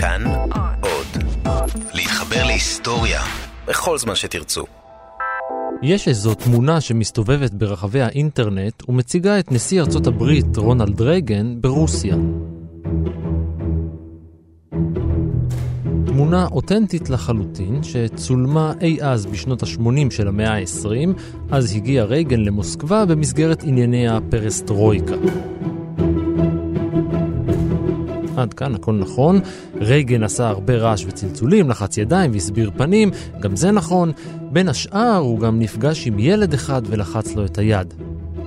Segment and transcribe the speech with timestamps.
[0.00, 0.22] כאן
[0.80, 1.24] עוד.
[1.94, 3.20] להתחבר להיסטוריה
[3.66, 4.64] בכל זמן שתרצו.
[5.82, 12.16] יש איזו תמונה שמסתובבת ברחבי האינטרנט ומציגה את נשיא ארצות הברית רונלד רייגן ברוסיה.
[16.06, 21.20] תמונה אותנטית לחלוטין שצולמה אי אז בשנות ה-80 של המאה ה-20,
[21.50, 25.14] אז הגיע רייגן למוסקבה במסגרת ענייני הפרסטרויקה.
[28.38, 29.40] עד כאן הכל נכון.
[29.80, 34.12] רייגן עשה הרבה רעש וצלצולים, לחץ ידיים והסביר פנים, גם זה נכון.
[34.52, 37.94] בין השאר הוא גם נפגש עם ילד אחד ולחץ לו את היד.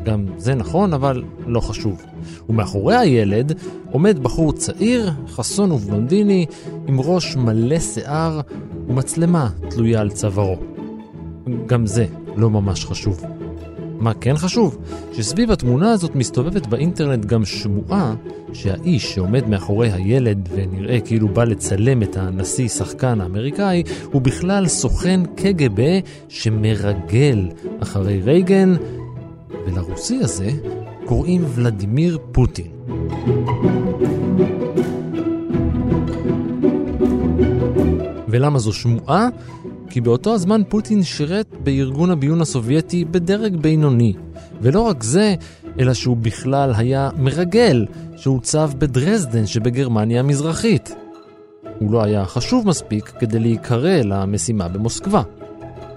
[0.03, 2.01] גם זה נכון, אבל לא חשוב.
[2.49, 3.53] ומאחורי הילד
[3.91, 6.45] עומד בחור צעיר, חסון ובלונדיני,
[6.87, 8.41] עם ראש מלא שיער
[8.87, 10.57] ומצלמה תלויה על צווארו.
[11.65, 12.05] גם זה
[12.35, 13.21] לא ממש חשוב.
[14.01, 14.77] מה כן חשוב?
[15.13, 18.15] שסביב התמונה הזאת מסתובבת באינטרנט גם שמועה
[18.53, 25.21] שהאיש שעומד מאחורי הילד ונראה כאילו בא לצלם את הנשיא שחקן האמריקאי הוא בכלל סוכן
[25.35, 28.75] קג"ב שמרגל אחרי רייגן
[29.65, 30.51] ולרוסי הזה
[31.05, 32.71] קוראים ולדימיר פוטין.
[38.27, 39.29] ולמה זו שמועה?
[39.91, 44.13] כי באותו הזמן פוטין שירת בארגון הביון הסובייטי בדרג בינוני.
[44.61, 45.35] ולא רק זה,
[45.79, 47.85] אלא שהוא בכלל היה מרגל
[48.17, 50.95] שהוצב בדרזדן שבגרמניה המזרחית.
[51.79, 55.21] הוא לא היה חשוב מספיק כדי להיקרא למשימה במוסקבה.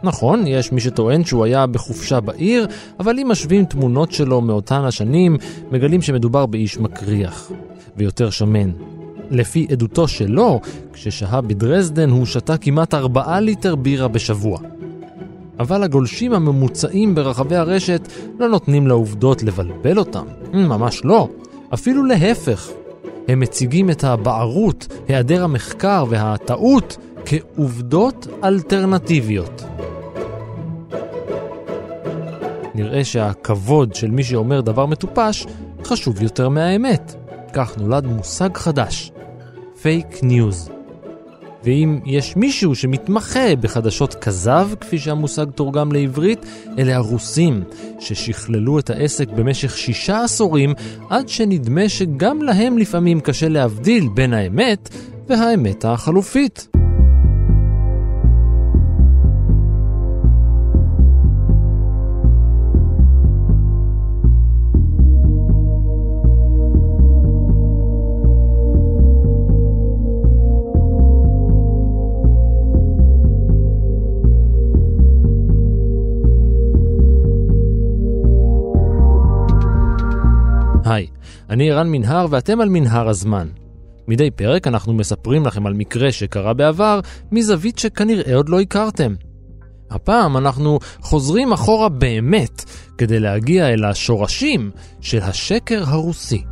[0.02, 2.66] נכון, יש מי שטוען שהוא היה בחופשה בעיר,
[3.00, 5.36] אבל אם משווים תמונות שלו מאותן השנים,
[5.70, 7.50] מגלים שמדובר באיש מקריח,
[7.96, 8.70] ויותר שמן.
[9.30, 10.60] לפי עדותו שלו,
[10.92, 14.58] כששהה בדרזדן הוא שתה כמעט 4 ליטר בירה בשבוע.
[15.58, 18.08] אבל הגולשים הממוצעים ברחבי הרשת
[18.38, 21.28] לא נותנים לעובדות לבלבל אותם, ממש לא,
[21.74, 22.70] אפילו להפך.
[23.28, 29.64] הם מציגים את הבערות, היעדר המחקר והטעות כעובדות אלטרנטיביות.
[32.74, 35.46] נראה שהכבוד של מי שאומר דבר מטופש
[35.84, 37.14] חשוב יותר מהאמת.
[37.52, 39.12] כך נולד מושג חדש,
[39.84, 40.70] פייק ניוז.
[41.64, 46.46] ואם יש מישהו שמתמחה בחדשות כזב, כפי שהמושג תורגם לעברית,
[46.78, 47.62] אלה הרוסים,
[48.00, 50.74] ששכללו את העסק במשך שישה עשורים,
[51.10, 54.88] עד שנדמה שגם להם לפעמים קשה להבדיל בין האמת
[55.28, 56.73] והאמת החלופית.
[81.54, 83.48] אני ערן מנהר ואתם על מנהר הזמן.
[84.08, 87.00] מדי פרק אנחנו מספרים לכם על מקרה שקרה בעבר
[87.32, 89.14] מזווית שכנראה עוד לא הכרתם.
[89.90, 92.64] הפעם אנחנו חוזרים אחורה באמת
[92.98, 94.70] כדי להגיע אל השורשים
[95.00, 96.44] של השקר הרוסי.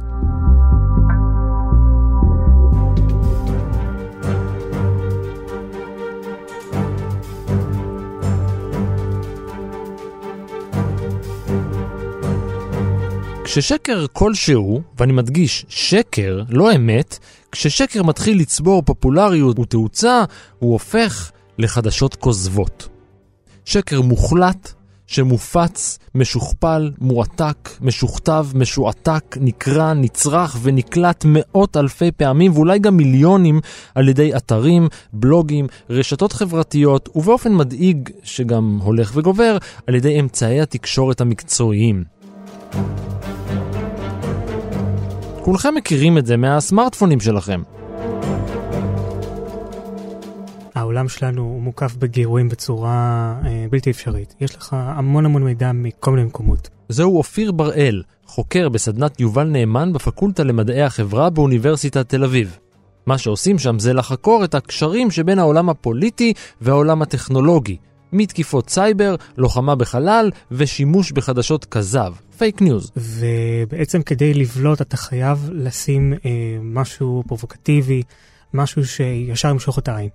[13.53, 17.19] כששקר כלשהו, ואני מדגיש, שקר, לא אמת,
[17.53, 20.25] כששקר מתחיל לצבור פופולריות ותאוצה,
[20.59, 22.89] הוא הופך לחדשות כוזבות.
[23.65, 24.73] שקר מוחלט,
[25.07, 33.61] שמופץ, משוכפל, מועתק, משוכתב, משועתק, נקרא, נצרך ונקלט מאות אלפי פעמים ואולי גם מיליונים
[33.95, 41.21] על ידי אתרים, בלוגים, רשתות חברתיות ובאופן מדאיג שגם הולך וגובר על ידי אמצעי התקשורת
[41.21, 42.05] המקצועיים.
[45.45, 47.63] כולכם מכירים את זה מהסמארטפונים שלכם.
[50.75, 54.35] העולם שלנו הוא מוקף בגירויים בצורה אה, בלתי אפשרית.
[54.41, 56.69] יש לך המון המון מידע מכל מיני מקומות.
[56.89, 62.59] זהו אופיר בראל, חוקר בסדנת יובל נאמן בפקולטה למדעי החברה באוניברסיטת תל אביב.
[63.07, 67.77] מה שעושים שם זה לחקור את הקשרים שבין העולם הפוליטי והעולם הטכנולוגי,
[68.13, 72.13] מתקיפות סייבר, לוחמה בחלל ושימוש בחדשות כזב,
[72.43, 72.91] פייק ניוז.
[72.97, 78.03] ובעצם כדי לבלוט אתה חייב לשים אה, משהו פרובוקטיבי,
[78.55, 80.09] משהו שישר ימשוך את העין.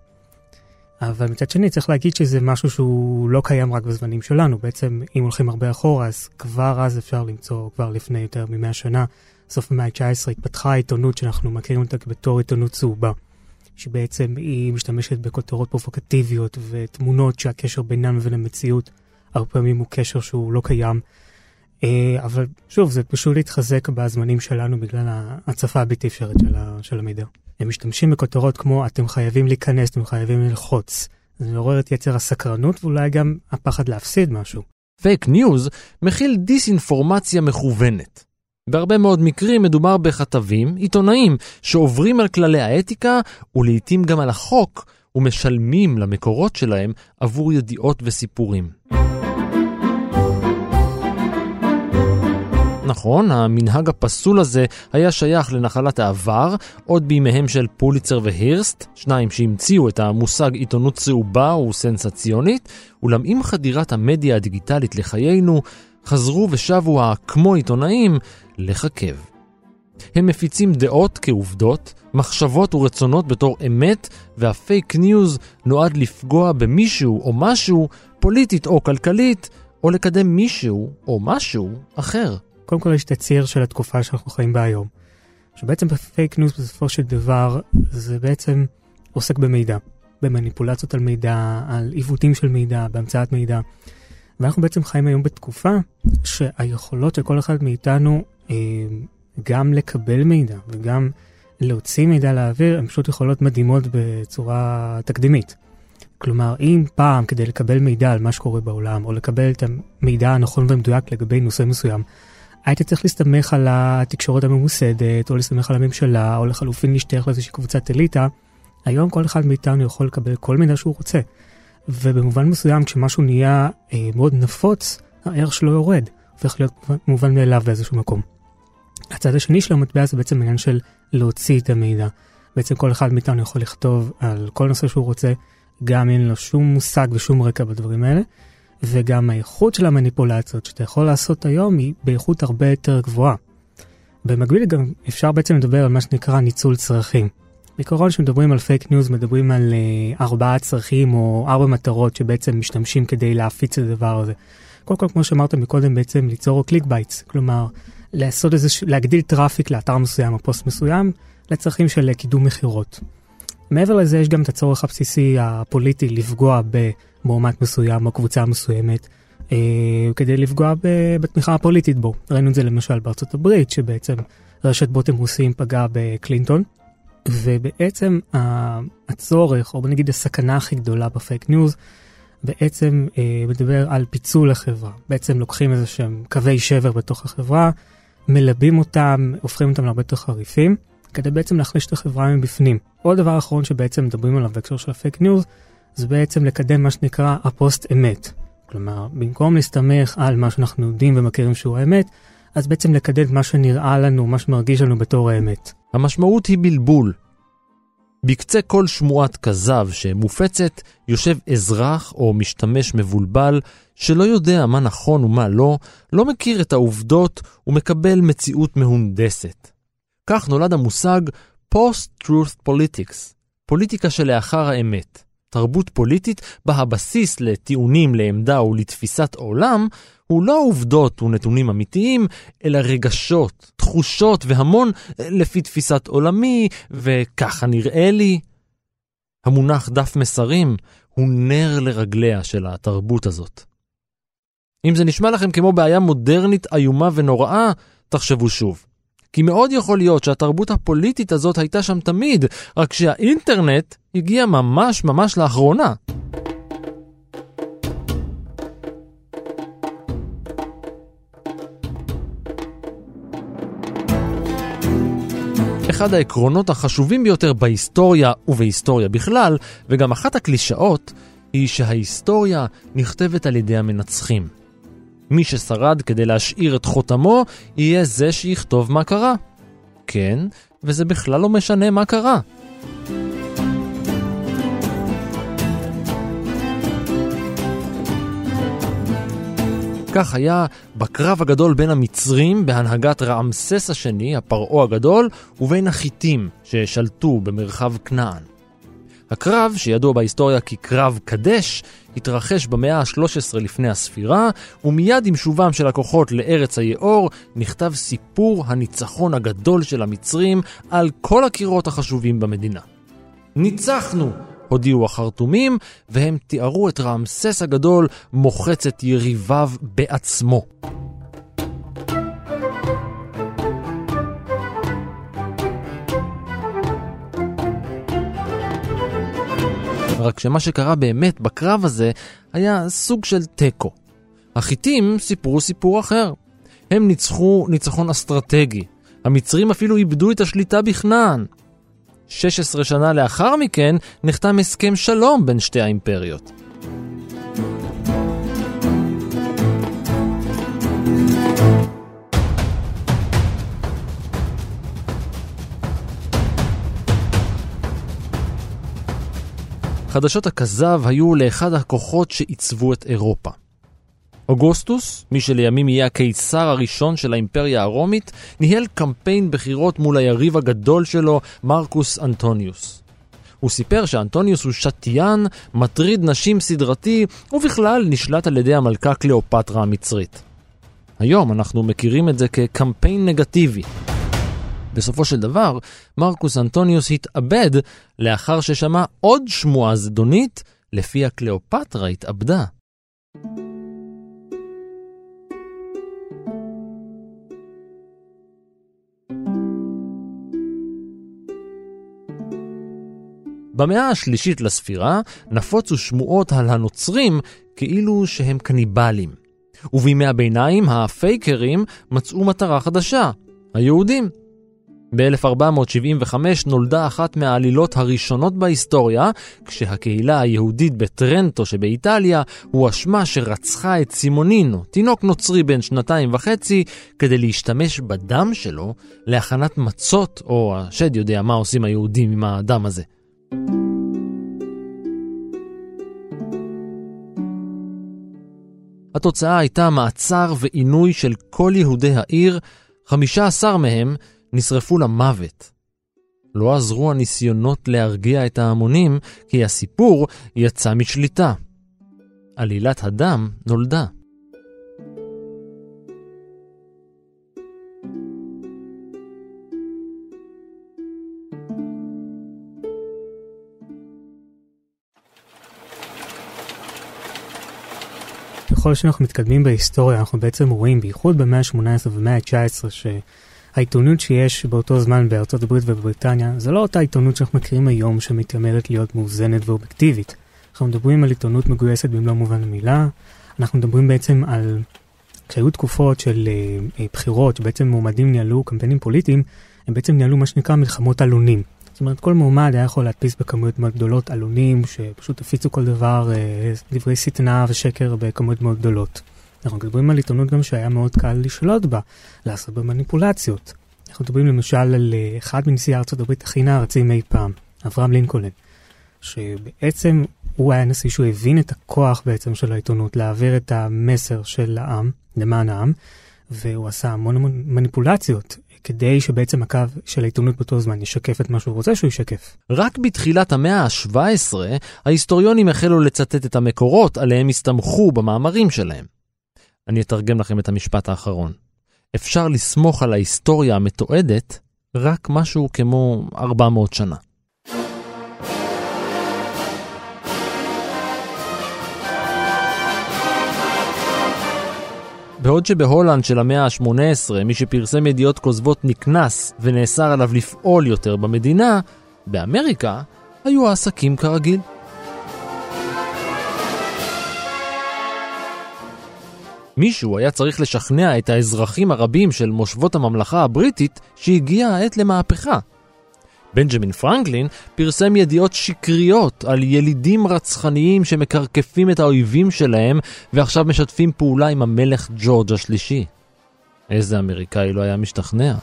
[1.01, 5.24] אבל מצד שני צריך להגיד שזה משהו שהוא לא קיים רק בזמנים שלנו, בעצם אם
[5.24, 9.06] הולכים הרבה אחורה אז כבר אז אפשר למצוא, כבר לפני יותר מ-100 שנה,
[9.50, 13.12] סוף המאה ה-19 התפתחה העיתונות שאנחנו מכירים אותה בתור עיתונות צהובה.
[13.75, 18.89] שבעצם היא משתמשת בכותרות פרובוקטיביות ותמונות שהקשר בינן ובין המציאות
[19.33, 21.01] הרבה פעמים הוא קשר שהוא לא קיים.
[21.83, 27.25] אה, אבל שוב, זה פשוט התחזק בזמנים שלנו בגלל ההצפה הבלתי אפשרית של, של המידע.
[27.59, 31.07] הם משתמשים בכותרות כמו אתם חייבים להיכנס, אתם חייבים ללחוץ.
[31.39, 34.62] זה מעורר את יצר הסקרנות ואולי גם הפחד להפסיד משהו.
[35.01, 35.69] פייק ניוז
[36.01, 38.24] מכיל דיסאינפורמציה מכוונת.
[38.69, 43.19] בהרבה מאוד מקרים מדובר בכתבים, עיתונאים, שעוברים על כללי האתיקה
[43.56, 44.85] ולעיתים גם על החוק,
[45.15, 48.69] ומשלמים למקורות שלהם עבור ידיעות וסיפורים.
[52.88, 56.56] נכון, המנהג הפסול הזה היה שייך לנחלת העבר,
[56.86, 62.69] עוד בימיהם של פוליצר והירסט, שניים שהמציאו את המושג עיתונות צהובה וסנסציונית,
[63.04, 65.62] אולם עם חדירת המדיה הדיגיטלית לחיינו,
[66.06, 68.19] חזרו ושבו הכמו עיתונאים
[68.57, 69.16] לחכב.
[70.16, 77.89] הם מפיצים דעות כעובדות, מחשבות ורצונות בתור אמת, והפייק ניוז נועד לפגוע במישהו או משהו,
[78.19, 79.50] פוליטית או כלכלית,
[79.84, 82.38] או לקדם מישהו או משהו אחר.
[82.67, 84.87] קודם כל יש את הציר של התקופה שאנחנו חיים בה היום.
[85.55, 87.59] שבעצם בפייק ניוז בסופו של דבר
[87.91, 88.65] זה בעצם
[89.11, 89.77] עוסק במידע,
[90.21, 93.59] במניפולציות על מידע, על עיוותים של מידע, בהמצאת מידע.
[94.39, 95.69] ואנחנו בעצם חיים היום בתקופה
[96.23, 98.55] שהיכולות של כל אחד מאיתנו אה,
[99.43, 101.09] גם לקבל מידע וגם
[101.59, 105.55] להוציא מידע לאוויר, הן פשוט יכולות מדהימות בצורה תקדימית.
[106.17, 109.63] כלומר, אם פעם כדי לקבל מידע על מה שקורה בעולם, או לקבל את
[110.01, 112.03] המידע הנכון והמדויק לגבי נושא מסוים,
[112.65, 117.92] היית צריך להסתמך על התקשורת הממוסדת, או להסתמך על הממשלה, או לחלופין להשתייך לאיזושהי קבוצת
[117.92, 118.27] אליטה,
[118.86, 121.19] היום כל אחד מאיתנו יכול לקבל כל מידע שהוא רוצה.
[121.89, 126.74] ובמובן מסוים, כשמשהו נהיה אה, מאוד נפוץ, הערך שלו יורד, הופך להיות
[127.07, 128.21] מובן מאליו באיזשהו מקום.
[129.12, 130.80] הצד השני של המטבע זה בעצם עניין של
[131.13, 132.07] להוציא את המידע.
[132.56, 135.33] בעצם כל אחד מאיתנו יכול לכתוב על כל נושא שהוא רוצה,
[135.83, 138.21] גם אין לו שום מושג ושום רקע בדברים האלה,
[138.83, 143.35] וגם האיכות של המניפולציות שאתה יכול לעשות היום היא באיכות הרבה יותר גבוהה.
[144.25, 147.29] במקביל גם אפשר בעצם לדבר על מה שנקרא ניצול צרכים.
[147.77, 153.06] בעיקרון כשמדברים על פייק ניוז מדברים על אה, ארבעה צרכים או ארבע מטרות שבעצם משתמשים
[153.06, 154.33] כדי להפיץ את הדבר הזה.
[154.85, 157.68] קודם כל כמו שאמרת מקודם בעצם ליצור click baits, כלומר
[158.13, 161.12] לעשות איזה, להגדיל traffic לאתר מסוים או פוסט מסוים
[161.51, 163.00] לצרכים של קידום מכירות.
[163.71, 166.62] מעבר לזה יש גם את הצורך הבסיסי הפוליטי לפגוע
[167.27, 169.07] במועמד מסוים או קבוצה מסוימת
[169.51, 169.57] אה,
[170.15, 170.74] כדי לפגוע
[171.21, 172.13] בתמיכה הפוליטית בו.
[172.31, 174.15] ראינו את זה למשל בארצות הברית שבעצם
[174.65, 176.63] רשת בוטים רוסים פגעה בקלינטון.
[177.31, 178.19] ובעצם
[179.09, 181.75] הצורך, או נגיד הסכנה הכי גדולה בפייק ניוז,
[182.44, 184.91] בעצם אה, מדבר על פיצול החברה.
[185.09, 187.71] בעצם לוקחים איזה שהם קווי שבר בתוך החברה,
[188.27, 190.75] מלבים אותם, הופכים אותם להרבה יותר חריפים,
[191.13, 192.77] כדי בעצם להחליש את החברה מבפנים.
[193.01, 195.45] עוד דבר אחרון שבעצם מדברים עליו בהקשר של הפייק ניוז,
[195.97, 198.31] זה בעצם לקדם מה שנקרא הפוסט אמת.
[198.69, 202.09] כלומר, במקום להסתמך על מה שאנחנו יודעים ומכירים שהוא האמת,
[202.55, 205.73] אז בעצם לקדם מה שנראה לנו, מה שמרגיש לנו בתור האמת.
[205.94, 207.13] המשמעות היא בלבול.
[208.23, 213.61] בקצה כל שמועת כזב שמופצת, יושב אזרח או משתמש מבולבל
[213.95, 215.77] שלא יודע מה נכון ומה לא,
[216.13, 219.71] לא מכיר את העובדות ומקבל מציאות מהונדסת.
[220.27, 221.21] כך נולד המושג
[221.75, 223.33] Post-Truth Politics,
[223.65, 225.26] פוליטיקה שלאחר האמת.
[225.49, 229.88] תרבות פוליטית בה הבסיס לטיעונים לעמדה ולתפיסת עולם
[230.27, 232.27] הוא לא עובדות ונתונים אמיתיים,
[232.65, 238.39] אלא רגשות, תחושות והמון לפי תפיסת עולמי, וככה נראה לי.
[239.45, 240.77] המונח דף מסרים
[241.10, 243.63] הוא נר לרגליה של התרבות הזאת.
[244.86, 247.72] אם זה נשמע לכם כמו בעיה מודרנית איומה ונוראה,
[248.10, 248.86] תחשבו שוב.
[249.34, 252.46] כי מאוד יכול להיות שהתרבות הפוליטית הזאת הייתה שם תמיד,
[252.77, 255.93] רק שהאינטרנט הגיע ממש ממש לאחרונה.
[265.89, 269.57] אחד העקרונות החשובים ביותר בהיסטוריה ובהיסטוריה בכלל,
[269.89, 271.13] וגם אחת הקלישאות,
[271.53, 272.65] היא שההיסטוריה
[272.96, 274.66] נכתבת על ידי המנצחים.
[275.29, 277.46] מי ששרד כדי להשאיר את חותמו,
[277.77, 279.34] יהיה זה שיכתוב מה קרה.
[280.07, 280.39] כן,
[280.84, 282.39] וזה בכלל לא משנה מה קרה.
[290.13, 290.65] כך היה
[290.96, 295.29] בקרב הגדול בין המצרים בהנהגת רעמסס השני, הפרעה הגדול,
[295.62, 298.56] ובין החיטים ששלטו במרחב כנען.
[299.31, 301.84] הקרב, שידוע בהיסטוריה כקרב קדש,
[302.17, 304.50] התרחש במאה ה-13 לפני הספירה,
[304.86, 311.43] ומיד עם שובם של הכוחות לארץ היאור, נכתב סיפור הניצחון הגדול של המצרים על כל
[311.43, 312.79] הקירות החשובים במדינה.
[313.55, 314.31] ניצחנו!
[314.67, 315.77] הודיעו החרטומים,
[316.10, 320.65] והם תיארו את רעמסס הגדול מוחץ את יריביו בעצמו.
[330.19, 332.12] רק שמה שקרה באמת בקרב הזה
[332.53, 333.91] היה סוג של תיקו.
[334.55, 336.33] החיטים סיפרו סיפור אחר.
[336.91, 338.83] הם ניצחו ניצחון אסטרטגי.
[339.25, 341.45] המצרים אפילו איבדו את השליטה בכנען.
[342.27, 346.51] 16 שנה לאחר מכן נחתם הסכם שלום בין שתי האימפריות.
[360.17, 363.50] חדשות הכזב היו לאחד הכוחות שעיצבו את אירופה.
[364.50, 371.05] אוגוסטוס, מי שלימים יהיה הקיסר הראשון של האימפריה הרומית, ניהל קמפיין בחירות מול היריב הגדול
[371.05, 373.03] שלו, מרקוס אנטוניוס.
[373.59, 380.41] הוא סיפר שאנטוניוס הוא שתיין, מטריד נשים סדרתי, ובכלל נשלט על ידי המלכה קליאופטרה המצרית.
[381.19, 383.81] היום אנחנו מכירים את זה כקמפיין נגטיבי.
[384.98, 385.77] בסופו של דבר,
[386.18, 387.72] מרקוס אנטוניוס התאבד
[388.20, 390.63] לאחר ששמע עוד שמועה זדונית,
[390.94, 392.66] לפיה קליאופטרה התאבדה.
[403.74, 407.39] במאה השלישית לספירה נפוצו שמועות על הנוצרים
[407.75, 409.36] כאילו שהם קניבלים.
[409.94, 413.32] ובימי הביניים הפייקרים מצאו מטרה חדשה,
[413.74, 414.30] היהודים.
[415.15, 416.35] ב-1475
[416.65, 419.31] נולדה אחת מהעלילות הראשונות בהיסטוריה,
[419.65, 426.83] כשהקהילה היהודית בטרנטו שבאיטליה הואשמה שרצחה את סימונינו, תינוק נוצרי בן שנתיים וחצי,
[427.19, 428.93] כדי להשתמש בדם שלו
[429.25, 433.03] להכנת מצות, או השד יודע מה עושים היהודים עם הדם הזה.
[439.15, 442.59] התוצאה הייתה מעצר ועינוי של כל יהודי העיר,
[443.05, 444.15] 15 מהם
[444.54, 445.72] נשרפו למוות.
[446.56, 451.54] לא עזרו הניסיונות להרגיע את ההמונים, כי הסיפור יצא משליטה.
[452.56, 454.06] עלילת הדם נולדה.
[468.72, 472.89] ככל שאנחנו מתקדמים בהיסטוריה, אנחנו בעצם רואים, בייחוד במאה ה-18 ובמאה ה-19,
[473.77, 478.89] שהעיתונות שיש באותו זמן בארצות הברית ובבריטניה, זה לא אותה עיתונות שאנחנו מכירים היום שמתיימרת
[478.89, 480.36] להיות מאוזנת ואובייקטיבית.
[480.72, 483.07] אנחנו מדברים על עיתונות מגויסת במלוא מובן המילה,
[483.60, 484.79] אנחנו מדברים בעצם על,
[485.50, 486.50] כשהיו תקופות של
[486.98, 489.43] uh, בחירות, שבעצם מועמדים ניהלו קמפיינים פוליטיים,
[489.88, 491.63] הם בעצם ניהלו מה שנקרא מלחמות עלונים.
[491.93, 496.31] זאת אומרת, כל מועמד היה יכול להדפיס בכמויות מאוד גדולות עלונים שפשוט הפיצו כל דבר,
[496.36, 499.22] אה, דברי שטנה ושקר בכמויות מאוד גדולות.
[499.67, 502.00] אנחנו מדברים על עיתונות גם שהיה מאוד קל לשלוט בה,
[502.45, 503.74] לעשות בה מניפולציות.
[504.09, 507.51] אנחנו מדברים למשל על אה, אחד מנשיאי ארצות הברית הכי נערצים אי פעם,
[507.86, 508.50] אברהם לינקולן,
[509.21, 510.24] שבעצם
[510.55, 515.12] הוא היה נשיא שהוא הבין את הכוח בעצם של העיתונות להעביר את המסר של העם,
[515.38, 515.93] למען העם,
[516.51, 521.59] והוא עשה המון המון מניפולציות כדי שבעצם הקו של העיתונות באותו זמן ישקף את מה
[521.59, 522.57] שהוא רוצה שהוא ישקף.
[522.69, 524.53] רק בתחילת המאה ה-17,
[525.05, 529.16] ההיסטוריונים החלו לצטט את המקורות עליהם הסתמכו במאמרים שלהם.
[529.88, 531.51] אני אתרגם לכם את המשפט האחרון.
[532.15, 534.60] אפשר לסמוך על ההיסטוריה המתועדת
[534.96, 537.15] רק משהו כמו 400 שנה.
[545.41, 551.79] בעוד שבהולנד של המאה ה-18 מי שפרסם ידיעות כוזבות נקנס ונאסר עליו לפעול יותר במדינה,
[552.27, 553.01] באמריקה
[553.44, 554.60] היו העסקים כרגיל.
[559.77, 565.60] מישהו היה צריך לשכנע את האזרחים הרבים של מושבות הממלכה הבריטית שהגיעה העת למהפכה.
[566.53, 573.00] בנג'מין פרנקלין פרסם ידיעות שקריות על ילידים רצחניים שמקרקפים את האויבים שלהם
[573.34, 576.05] ועכשיו משתפים פעולה עם המלך ג'ורג' השלישי.
[576.89, 578.53] איזה אמריקאי לא היה משתכנע?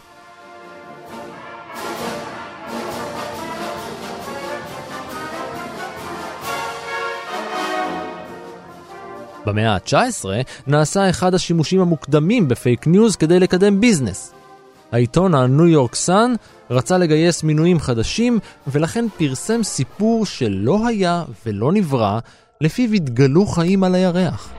[9.46, 10.24] במאה ה-19
[10.66, 14.32] נעשה אחד השימושים המוקדמים בפייק ניוז כדי לקדם ביזנס.
[14.92, 16.34] העיתון הניו יורק סאן
[16.70, 22.18] רצה לגייס מנויים חדשים, ולכן פרסם סיפור שלא היה ולא נברא,
[22.60, 24.50] לפיו התגלו חיים על הירח.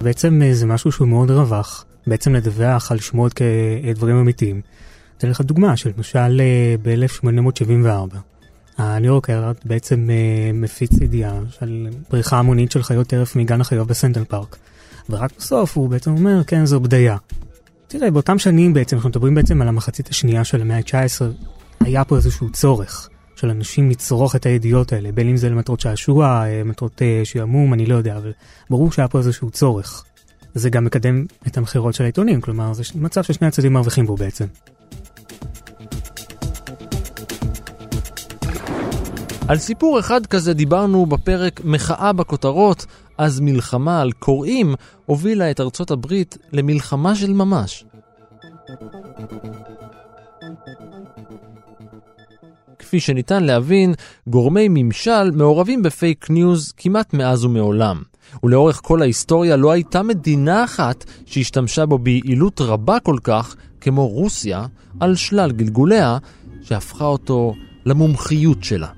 [0.00, 4.60] בעצם אה, זה משהו שהוא מאוד רווח, בעצם לדווח על שמועות כדברים אמיתיים.
[5.18, 8.16] אתן לך דוגמה של למשל אה, ב-1874.
[8.78, 13.86] הניו יורק הרארד בעצם uh, מפיץ ידיעה של בריחה המונית של חיות טרף מגן החיות
[13.86, 14.56] בסנטל פארק.
[15.10, 17.16] ורק בסוף הוא בעצם אומר, כן, זו בדיה.
[17.88, 21.24] תראה, באותם שנים בעצם, אנחנו מדברים בעצם על המחצית השנייה של המאה ה-19,
[21.80, 26.44] היה פה איזשהו צורך של אנשים לצרוך את הידיעות האלה, בין אם זה למטרות שעשוע,
[26.46, 28.32] אה, מטרות אה, שעמום, אני לא יודע, אבל
[28.70, 30.04] ברור שהיה פה איזשהו צורך.
[30.54, 34.46] זה גם מקדם את המכירות של העיתונים, כלומר, זה מצב ששני הצדדים מרוויחים בו בעצם.
[39.48, 42.86] על סיפור אחד כזה דיברנו בפרק מחאה בכותרות,
[43.18, 44.74] אז מלחמה על קוראים
[45.06, 47.84] הובילה את ארצות הברית למלחמה של ממש.
[52.78, 53.94] כפי שניתן להבין,
[54.26, 58.02] גורמי ממשל מעורבים בפייק ניוז כמעט מאז ומעולם.
[58.42, 64.66] ולאורך כל ההיסטוריה לא הייתה מדינה אחת שהשתמשה בו ביעילות רבה כל כך כמו רוסיה,
[65.00, 66.18] על שלל גלגוליה,
[66.62, 67.54] שהפכה אותו
[67.86, 68.88] למומחיות שלה.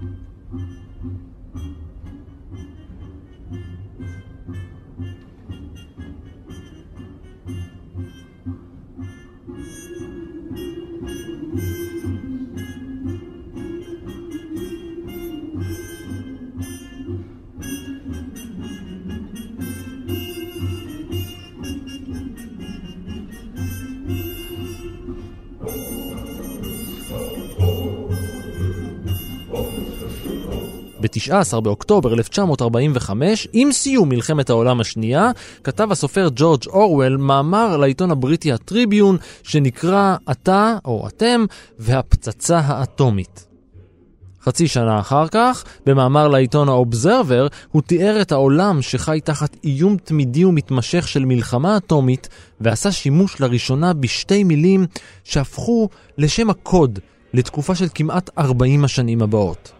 [31.17, 35.31] ב-19 באוקטובר 1945, עם סיום מלחמת העולם השנייה,
[35.65, 41.45] כתב הסופר ג'ורג' אורוול מאמר לעיתון הבריטי הטריביון, שנקרא "אתה או אתם
[41.79, 43.47] והפצצה האטומית".
[44.43, 50.45] חצי שנה אחר כך, במאמר לעיתון האובזרבר, הוא תיאר את העולם שחי תחת איום תמידי
[50.45, 52.29] ומתמשך של מלחמה אטומית,
[52.61, 54.87] ועשה שימוש לראשונה בשתי מילים
[55.25, 56.99] שהפכו לשם הקוד
[57.35, 59.76] לתקופה של כמעט 40 השנים הבאות.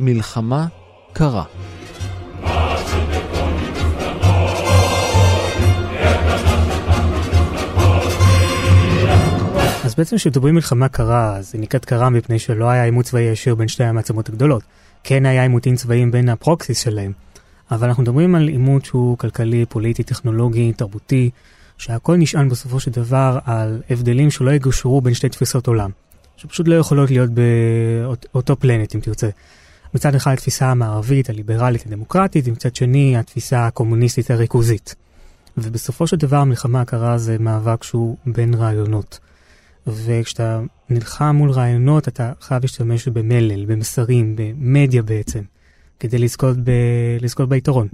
[0.00, 0.66] מלחמה
[1.12, 1.44] קרה.
[9.84, 13.68] אז בעצם כשמדברים מלחמה קרה, זה נקראת קרה מפני שלא היה עימות צבאי ישיר בין
[13.68, 14.62] שתי המעצמות הגדולות.
[15.04, 17.12] כן היה עימותים צבאיים בין הפרוקסיס שלהם.
[17.70, 21.30] אבל אנחנו מדברים על עימות שהוא כלכלי, פוליטי, טכנולוגי, תרבותי,
[21.78, 25.90] שהכל נשען בסופו של דבר על הבדלים שלא יגושרו בין שתי תפיסות עולם.
[26.36, 27.30] שפשוט לא יכולות להיות
[28.32, 29.28] באותו פלנט, אם תרצה.
[29.94, 34.94] מצד אחד התפיסה המערבית, הליברלית, הדמוקרטית, ומצד שני התפיסה הקומוניסטית הריכוזית.
[35.56, 39.18] ובסופו של דבר המלחמה הקרה זה מאבק שהוא בין רעיונות.
[39.86, 45.42] וכשאתה נלחם מול רעיונות אתה חייב להשתמש במלל, במסרים, במדיה בעצם,
[46.00, 46.70] כדי לזכות, ב...
[47.20, 47.88] לזכות ביתרון.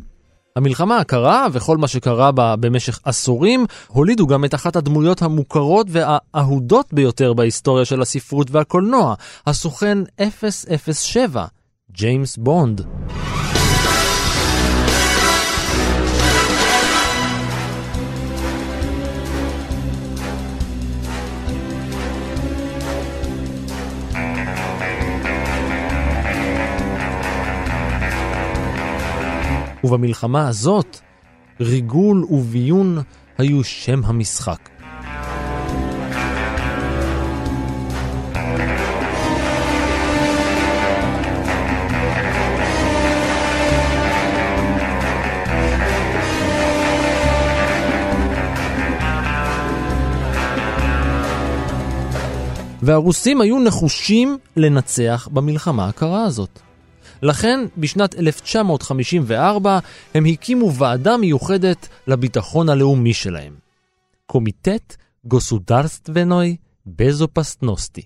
[0.57, 6.93] המלחמה הקרה וכל מה שקרה בה במשך עשורים הולידו גם את אחת הדמויות המוכרות והאהודות
[6.93, 9.15] ביותר בהיסטוריה של הספרות והקולנוע,
[9.47, 9.99] הסוכן
[10.93, 11.47] 007,
[11.93, 12.81] ג'יימס בונד.
[29.85, 31.01] ובמלחמה הזאת,
[31.61, 32.99] ריגול וביון
[33.39, 34.80] היו שם המשחק.
[52.83, 56.61] והרוסים היו נחושים לנצח במלחמה הקרה הזאת.
[57.23, 59.79] לכן, בשנת 1954
[60.15, 63.55] הם הקימו ועדה מיוחדת לביטחון הלאומי שלהם.
[64.27, 68.03] קומיטט גוסודרסטבנוי בזופסטנוסטי.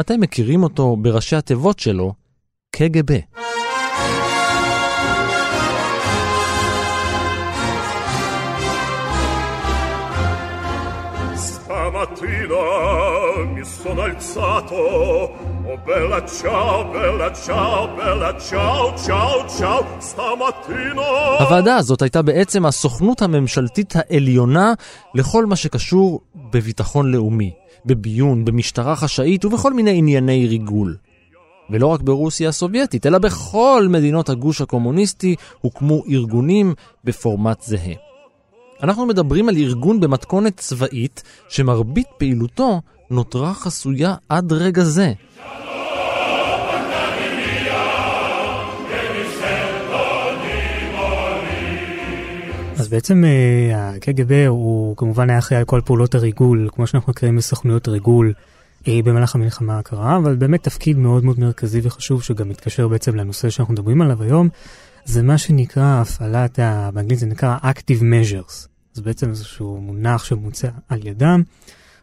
[0.00, 2.14] אתם מכירים אותו בראשי התיבות שלו,
[2.76, 3.18] קג"ב.
[12.04, 14.74] Stamattina mi sono alzato
[15.70, 21.00] Oh bella ciao, bella ciao, bella ciao, ciao, ciao, stamattina
[21.40, 24.72] הוועדה הזאת הייתה בעצם הסוכנות הממשלתית העליונה
[25.14, 26.20] לכל מה שקשור
[26.52, 27.52] בביטחון לאומי,
[27.86, 30.96] בביון, במשטרה חשאית ובכל מיני ענייני ריגול.
[31.70, 38.13] ולא רק ברוסיה הסובייטית, אלא בכל מדינות הגוש הקומוניסטי הוקמו ארגונים בפורמט זהה.
[38.82, 45.12] אנחנו מדברים על ארגון במתכונת צבאית שמרבית פעילותו נותרה חסויה עד רגע זה.
[52.76, 57.36] אז בעצם אה, הקג"ב הוא כמובן היה אחראי על כל פעולות הריגול, כמו שאנחנו מכירים
[57.36, 58.32] בסוכנויות ריגול
[58.88, 63.50] אה, במהלך המלחמה הקרה, אבל באמת תפקיד מאוד מאוד מרכזי וחשוב שגם מתקשר בעצם לנושא
[63.50, 64.48] שאנחנו מדברים עליו היום,
[65.04, 66.58] זה מה שנקרא הפעלת,
[66.94, 68.68] באנגלית זה נקרא Active Measures.
[68.92, 71.42] זה בעצם איזשהו מונח שמוצע על ידם,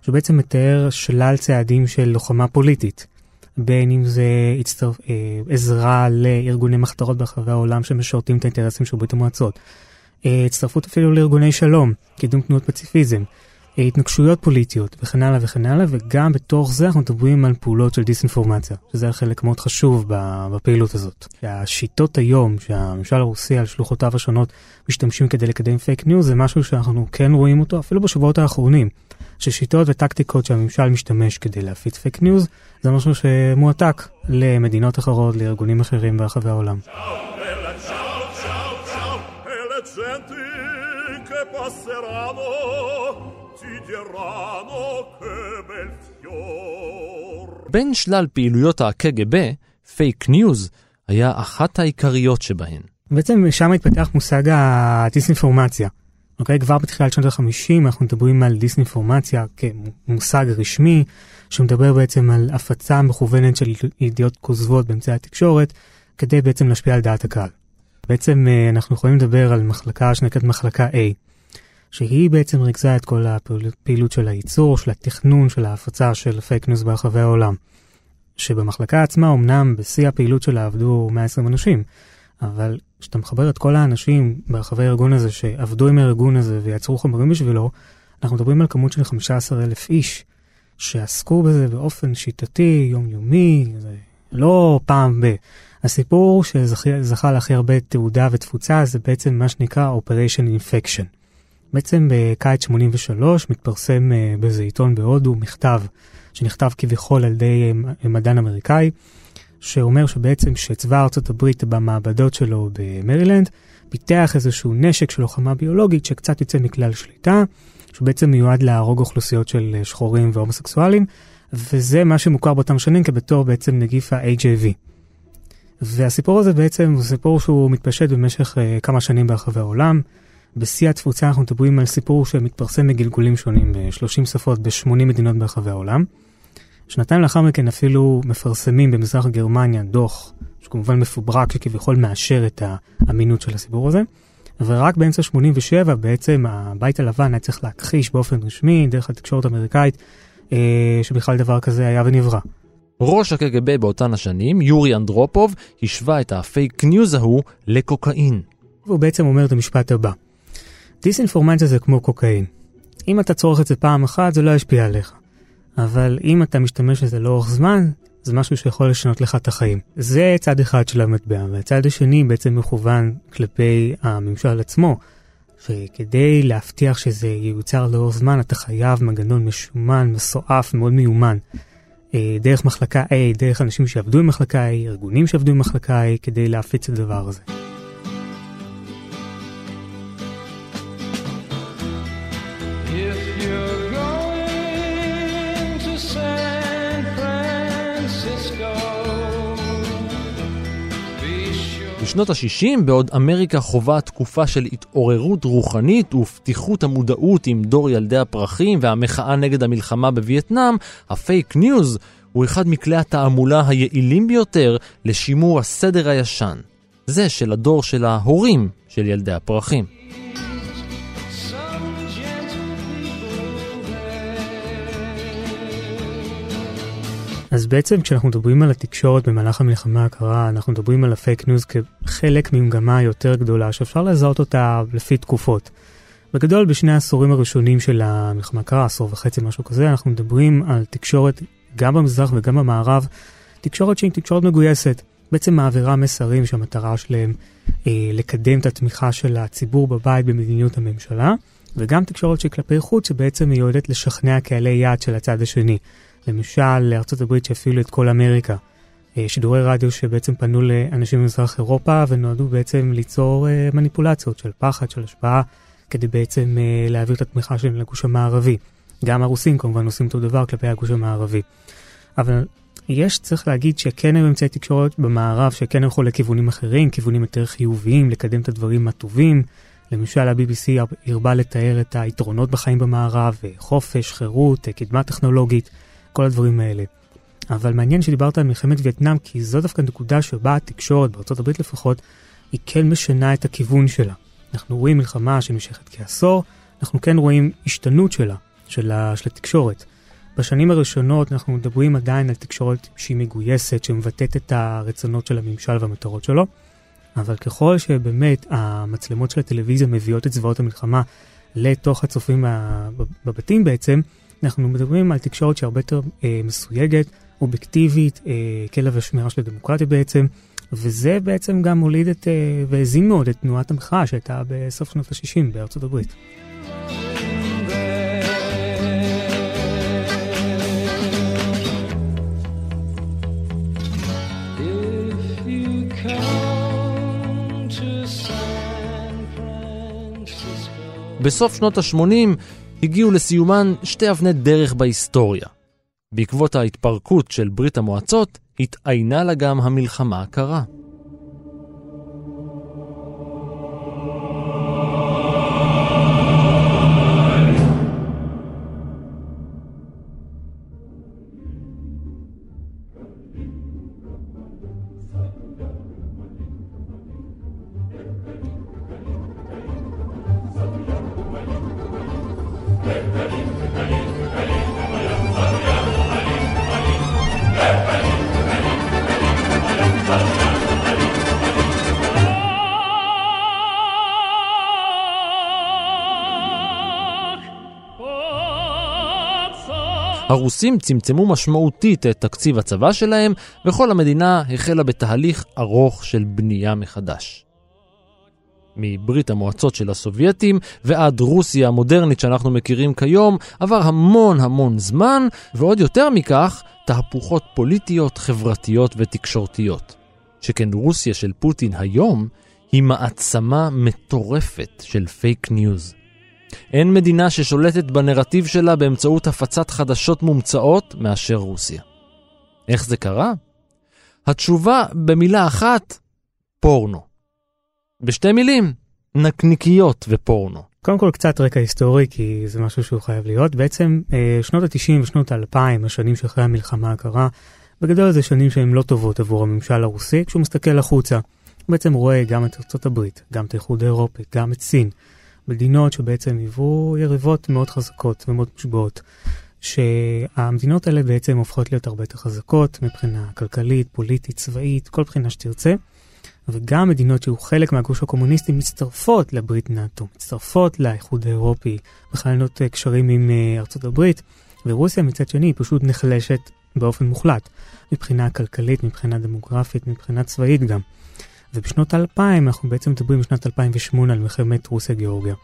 [0.02, 3.08] שבעצם מתאר שלל צעדים של לוחמה פוליטית.
[3.58, 4.24] בין אם זה
[4.60, 5.16] הצטרף, אה,
[5.50, 9.60] עזרה לארגוני מחתרות ברחבי העולם שמשרתים את האינטרסים של ברית המועצות,
[10.26, 13.24] אה, הצטרפות אפילו לארגוני שלום, קידום תנועות פציפיזם,
[13.78, 18.78] התנגשויות פוליטיות וכן הלאה וכן הלאה, וגם בתוך זה אנחנו מדברים על פעולות של דיסאינפורמציה,
[18.94, 20.06] שזה חלק מאוד חשוב
[20.52, 21.28] בפעילות הזאת.
[21.44, 24.54] השיטות היום שהממשל הרוסי על שלוחותיו השונות
[24.90, 28.90] משתמשים כדי לקדם פייק ניוז זה משהו שאנחנו כן רואים אותו אפילו בשבועות האחרונים.
[29.40, 32.48] ששיטות וטקטיקות שהממשל משתמש כדי להפיץ פייק ניוז
[32.82, 36.78] זה משהו שמועתק למדינות אחרות, לארגונים אחרים ברחבי העולם.
[47.70, 49.52] בין שלל פעילויות הקג"ב,
[49.96, 50.70] פייק ניוז
[51.08, 52.82] היה אחת העיקריות שבהן.
[53.12, 55.90] בעצם שם התפתח מושג הדיסאינפורמציה.
[56.40, 56.60] אוקיי?
[56.60, 61.04] כבר בתחילת שנות ה-50 אנחנו מדברים על דיסאינפורמציה כמושג רשמי,
[61.50, 65.74] שמדבר בעצם על הפצה מכוונת של ידיעות כוזבות באמצעי התקשורת,
[66.18, 67.50] כדי בעצם להשפיע על דעת הקהל.
[68.10, 70.96] בעצם אה, אנחנו יכולים לדבר על מחלקה שנקראת מחלקה A,
[71.92, 76.84] שהיא בעצם ריכזה את כל הפעילות של הייצור, של התכנון, של ההפצה של פייק ניוז
[76.84, 77.56] ברחבי העולם.
[78.38, 81.84] שבמחלקה עצמה, אמנם בשיא הפעילות שלה עבדו 120 אנשים,
[82.42, 87.30] אבל כשאתה מחבר את כל האנשים ברחבי הארגון הזה שעבדו עם הארגון הזה ויצרו חומרים
[87.30, 87.72] בשבילו,
[88.24, 90.26] אנחנו מדברים על כמות של 15 אלף איש
[90.78, 93.74] שעסקו בזה באופן שיטתי, יומיומי,
[94.32, 95.36] לא פעם ב...
[95.84, 101.06] הסיפור שזכה להכי הרבה תעודה ותפוצה זה בעצם מה שנקרא Operation Infection.
[101.74, 105.82] בעצם בקיץ 83 מתפרסם אה, באיזה עיתון בהודו מכתב
[106.34, 108.92] שנכתב כביכול על ידי אה, מדען אמריקאי
[109.60, 113.50] שאומר שבעצם שצבא ארצות הברית במעבדות שלו במרילנד
[113.90, 117.44] פיתח איזשהו נשק של לוחמה ביולוגית שקצת יוצא מכלל שליטה,
[117.94, 121.06] שהוא בעצם מיועד להרוג אוכלוסיות של שחורים והומוסקסואלים,
[121.54, 124.91] וזה מה שמוכר באותם שנים כבתור בעצם נגיף ה-HIV.
[125.82, 130.02] והסיפור הזה בעצם הוא סיפור שהוא מתפשט במשך uh, כמה שנים ברחבי העולם.
[130.58, 136.04] בשיא התפוצה אנחנו מדברים על סיפור שמתפרסם בגלגולים שונים ב-30 שפות ב-80 מדינות ברחבי העולם.
[136.88, 142.62] שנתיים לאחר מכן אפילו מפרסמים במזרח גרמניה דוח, שכמובן מפוברק, שכביכול מאשר את
[143.08, 144.02] האמינות של הסיפור הזה.
[144.66, 149.98] ורק באמצע 87 בעצם הבית הלבן היה צריך להכחיש באופן רשמי, דרך התקשורת האמריקאית,
[150.54, 152.40] אה, שבכלל דבר כזה היה ונברא.
[153.02, 158.42] ראש הקג"ב באותן השנים, יורי אנדרופוב, השווה את הפייק ניוז ההוא לקוקאין.
[158.86, 160.12] והוא בעצם אומר את המשפט הבא:
[161.02, 162.46] דיסאינפורמציה זה כמו קוקאין.
[163.08, 165.14] אם אתה צורך את זה פעם אחת, זה לא ישפיע עליך.
[165.78, 167.92] אבל אם אתה משתמש בזה לאורך זמן,
[168.24, 169.80] זה משהו שיכול לשנות לך את החיים.
[169.96, 174.98] זה צד אחד של המטבע, והצד השני בעצם מכוון כלפי הממשל עצמו,
[175.66, 181.38] שכדי להבטיח שזה ייוצר לאורך זמן, אתה חייב מנגנון משומן, מסועף, מאוד מיומן.
[182.14, 186.18] אה, דרך מחלקה A, דרך אנשים שעבדו עם מחלקה A, ארגונים שעבדו עם מחלקה A,
[186.22, 187.42] כדי להפיץ את הדבר הזה.
[202.12, 208.80] בשנות ה-60, בעוד אמריקה חווה תקופה של התעוררות רוחנית ופתיחות המודעות עם דור ילדי הפרחים
[208.82, 210.76] והמחאה נגד המלחמה בווייטנאם,
[211.10, 211.98] הפייק ניוז
[212.34, 216.58] הוא אחד מכלי התעמולה היעילים ביותר לשימור הסדר הישן.
[217.08, 219.86] זה של הדור של ההורים של ילדי הפרחים.
[227.52, 232.54] אז בעצם כשאנחנו מדברים על התקשורת במהלך המלחמה הקרה, אנחנו מדברים על הפייק ניוז כחלק
[232.54, 235.70] ממגמה יותר גדולה, שאפשר לזהות אותה לפי תקופות.
[236.34, 241.42] בגדול, בשני העשורים הראשונים של המלחמה הקרה, עשור וחצי, משהו כזה, אנחנו מדברים על תקשורת
[241.76, 243.08] גם במזרח וגם במערב,
[243.62, 245.02] תקשורת שהיא תקשורת מגויסת.
[245.32, 247.34] בעצם מעבירה מסרים שהמטרה שלהם
[247.88, 251.34] אה, לקדם את התמיכה של הציבור בבית במדיניות הממשלה,
[251.78, 255.78] וגם תקשורת שהיא כלפי חוץ, שבעצם מיועדת לשכנע קהלי יעד של הצד השני.
[256.28, 258.56] למשל לארצות הברית שהפעילו את כל אמריקה.
[259.18, 264.90] אה, שידורי רדיו שבעצם פנו לאנשים במזרח אירופה ונועדו בעצם ליצור אה, מניפולציות של פחד,
[264.90, 265.42] של השפעה,
[265.90, 268.58] כדי בעצם אה, להעביר את התמיכה שלהם לגוש המערבי.
[269.06, 271.42] גם הרוסים כמובן עושים אותו דבר כלפי הגוש המערבי.
[272.18, 272.46] אבל
[272.90, 278.10] יש, צריך להגיד שכן היו אמצעי תקשורת במערב שכן הלכו לכיוונים אחרים, כיוונים יותר חיוביים,
[278.10, 279.44] לקדם את הדברים הטובים.
[279.92, 285.70] למשל ה-BBC הרבה לתאר את היתרונות בחיים במערב, חופש, חירות, קדמה טכנולוגית.
[286.14, 286.84] כל הדברים האלה.
[287.50, 292.02] אבל מעניין שדיברת על מלחמת וייטנאם, כי זו דווקא נקודה שבה התקשורת, הברית לפחות,
[292.52, 294.14] היא כן משנה את הכיוון שלה.
[294.54, 296.44] אנחנו רואים מלחמה שנמשכת כעשור,
[296.82, 298.36] אנחנו כן רואים השתנות שלה,
[298.68, 299.86] של, ה, של התקשורת.
[300.38, 306.24] בשנים הראשונות אנחנו מדברים עדיין על תקשורת שהיא מגויסת, שמבטאת את הרצונות של הממשל והמטרות
[306.24, 306.46] שלו,
[307.18, 311.02] אבל ככל שבאמת המצלמות של הטלוויזיה מביאות את זוועות המלחמה
[311.56, 312.46] לתוך הצופים
[313.26, 314.02] בבתים בעצם,
[314.44, 317.06] אנחנו מדברים על תקשורת שהרבה יותר אה, מסויגת,
[317.42, 318.34] אובייקטיבית, אה,
[318.74, 320.26] כלב השמירה של הדמוקרטיה בעצם,
[320.74, 322.34] וזה בעצם גם הוליד את, אה,
[322.70, 326.14] והזין מאוד את תנועת המחאה שהייתה בסוף שנות ה-60 בארצות הברית.
[341.22, 342.36] בסוף שנות ה-80
[342.84, 345.48] הגיעו לסיומן שתי אבני דרך בהיסטוריה.
[346.14, 350.64] בעקבות ההתפרקות של ברית המועצות, התעיינה לה גם המלחמה הקרה.
[390.52, 393.34] הרוסים צמצמו משמעותית את תקציב הצבא שלהם,
[393.66, 397.46] וכל המדינה החלה בתהליך ארוך של בנייה מחדש.
[398.76, 405.80] מברית המועצות של הסובייטים ועד רוסיה המודרנית שאנחנו מכירים כיום, עבר המון המון זמן, ועוד
[405.80, 409.96] יותר מכך, תהפוכות פוליטיות, חברתיות ותקשורתיות.
[410.42, 412.28] שכן רוסיה של פוטין היום
[412.72, 416.01] היא מעצמה מטורפת של פייק ניוז.
[416.74, 421.82] אין מדינה ששולטת בנרטיב שלה באמצעות הפצת חדשות מומצאות מאשר רוסיה.
[422.68, 423.34] איך זה קרה?
[424.28, 425.98] התשובה במילה אחת,
[426.60, 427.02] פורנו.
[428.02, 428.74] בשתי מילים,
[429.16, 430.62] נקניקיות ופורנו.
[430.86, 433.56] קודם כל קצת רקע היסטורי, כי זה משהו שהוא חייב להיות.
[433.56, 437.28] בעצם אה, שנות ה-90 ושנות ה-2000, השנים שאחרי המלחמה הקרה,
[437.82, 441.16] בגדול זה שנים שהן לא טובות עבור הממשל הרוסי, כשהוא מסתכל החוצה.
[441.16, 441.24] הוא
[441.70, 444.90] בעצם רואה גם את ארצות הברית, גם את האיחוד האירופי, גם את סין,
[445.52, 449.02] מדינות שבעצם היוו יריבות מאוד חזקות ומאוד מושבעות.
[449.62, 455.74] שהמדינות האלה בעצם הופכות להיות הרבה יותר חזקות מבחינה כלכלית, פוליטית, צבאית, כל בחינה שתרצה.
[456.50, 461.78] וגם מדינות שהיו חלק מהגוש הקומוניסטי מצטרפות לברית נאט"ו, מצטרפות לאיחוד האירופי,
[462.14, 464.22] מכללות קשרים עם אה, ארצות הברית,
[464.66, 466.40] ורוסיה מצד שני היא פשוט נחלשת
[466.76, 467.50] באופן מוחלט,
[467.92, 470.80] מבחינה כלכלית, מבחינה דמוגרפית, מבחינה צבאית גם.
[471.54, 475.36] ובשנות האלפיים אנחנו בעצם מדברים בשנת 2008 על מלחמת רוסיה-גיאורגיה,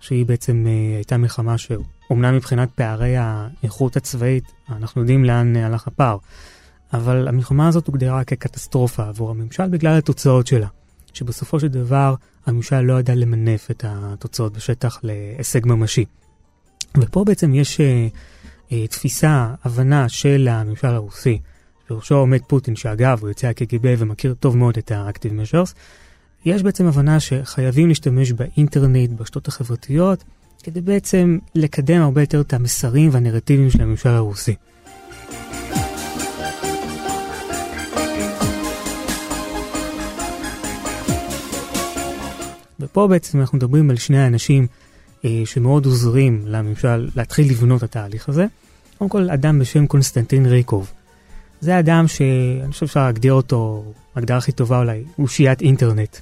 [0.00, 5.86] שהיא בעצם אה, הייתה מלחמה שאומנם מבחינת פערי האיכות הצבאית, אנחנו יודעים לאן אה, הלך
[5.86, 6.16] הפער,
[6.92, 10.68] אבל המלחמה הזאת הוגדרה כקטסטרופה עבור הממשל בגלל התוצאות שלה,
[11.12, 12.14] שבסופו של דבר
[12.46, 16.04] הממשל לא ידע למנף את התוצאות בשטח להישג ממשי.
[16.96, 18.08] ופה בעצם יש אה,
[18.72, 21.38] אה, תפיסה, הבנה של הממשל הרוסי,
[21.90, 25.54] בראשו עומד פוטין, שאגב, הוא יוצא הקג"ב ומכיר טוב מאוד את ה-Active
[26.44, 30.24] יש בעצם הבנה שחייבים להשתמש באינטרנט, ברשתות החברתיות,
[30.62, 34.54] כדי בעצם לקדם הרבה יותר את המסרים והנרטיבים של הממשל הרוסי.
[42.80, 44.66] ופה בעצם אנחנו מדברים על שני האנשים
[45.24, 48.46] אה, שמאוד עוזרים לממשל להתחיל לבנות את התהליך הזה.
[48.98, 50.92] קודם כל, אדם בשם קונסטנטין ריקוב.
[51.64, 53.84] זה אדם שאני חושב שאפשר להגדיר אותו,
[54.16, 56.16] הגדרה הכי טובה אולי, אושיית אינטרנט.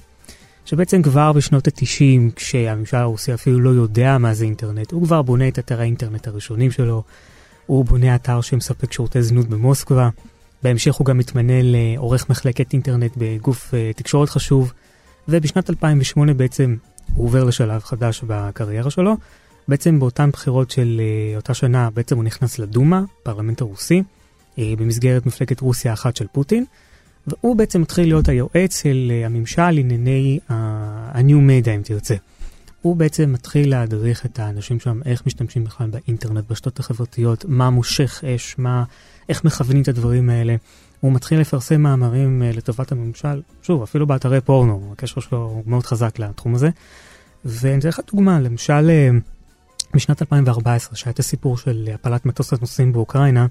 [0.65, 5.47] שבעצם כבר בשנות ה-90, כשהממשל הרוסי אפילו לא יודע מה זה אינטרנט, הוא כבר בונה
[5.47, 7.03] את אתרי האינטרנט הראשונים שלו,
[7.65, 10.09] הוא בונה אתר שמספק שירותי זנות במוסקבה,
[10.63, 14.73] בהמשך הוא גם מתמנה לעורך מחלקת אינטרנט בגוף uh, תקשורת חשוב,
[15.27, 16.75] ובשנת 2008 בעצם
[17.13, 19.17] הוא עובר לשלב חדש בקריירה שלו.
[19.67, 24.03] בעצם באותן בחירות של uh, אותה שנה בעצם הוא נכנס לדומה, פרלמנט הרוסי,
[24.57, 26.65] במסגרת מפלגת רוסיה אחת של פוטין,
[27.27, 32.15] והוא בעצם מתחיל להיות היועץ של uh, הממשל לענייני ה-new media אם תרצה.
[32.81, 38.23] הוא בעצם מתחיל להדריך את האנשים שם איך משתמשים בכלל באינטרנט, ברשתות החברתיות, מה מושך
[38.23, 38.83] אש, מה,
[39.29, 40.55] איך מכוונים את הדברים האלה.
[40.99, 46.19] הוא מתחיל לפרסם מאמרים לטובת הממשל, שוב, אפילו באתרי פורנו, הקשר שלו הוא מאוד חזק
[46.19, 46.69] לתחום הזה.
[47.45, 48.89] ואני אתן לך דוגמה, למשל,
[49.95, 53.47] בשנת 2014, שהיה את הסיפור של הפלת מטוס הנוסעים באוקראינה,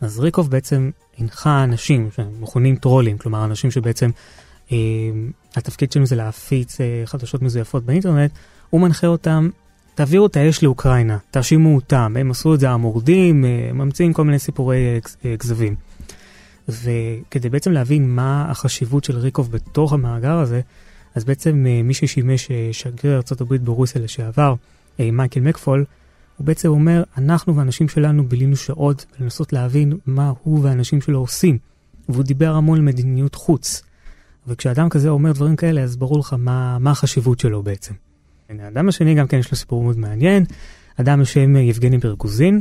[0.00, 4.10] אז ריקוב בעצם הנחה אנשים שמכונים טרולים, כלומר אנשים שבעצם
[4.68, 4.72] uh,
[5.56, 8.30] התפקיד שלהם זה להפיץ uh, חדשות מזויפות באינטרנט,
[8.70, 9.48] הוא מנחה אותם
[9.94, 14.38] תעבירו את האש לאוקראינה, תאשימו אותם, הם עשו את זה המורדים, אה, ממציאים כל מיני
[14.38, 15.00] סיפורי
[15.38, 15.74] כזבים.
[16.68, 20.60] וכדי בעצם להבין מה החשיבות של ריקוב בתוך המאגר הזה,
[21.14, 24.54] אז בעצם מי ששימש שגריר ארה"ב ברוסיה לשעבר,
[24.98, 25.84] מייקל מקפול,
[26.40, 31.58] הוא בעצם אומר, אנחנו והאנשים שלנו בילינו שעות לנסות להבין מה הוא והאנשים שלו עושים.
[32.08, 33.82] והוא דיבר המון על מדיניות חוץ.
[34.46, 37.94] וכשאדם כזה אומר דברים כאלה, אז ברור לך מה, מה החשיבות שלו בעצם.
[38.48, 40.44] האדם השני גם כן יש לו סיפור מאוד מעניין,
[40.96, 42.60] אדם בשם יבגני ברגוזין,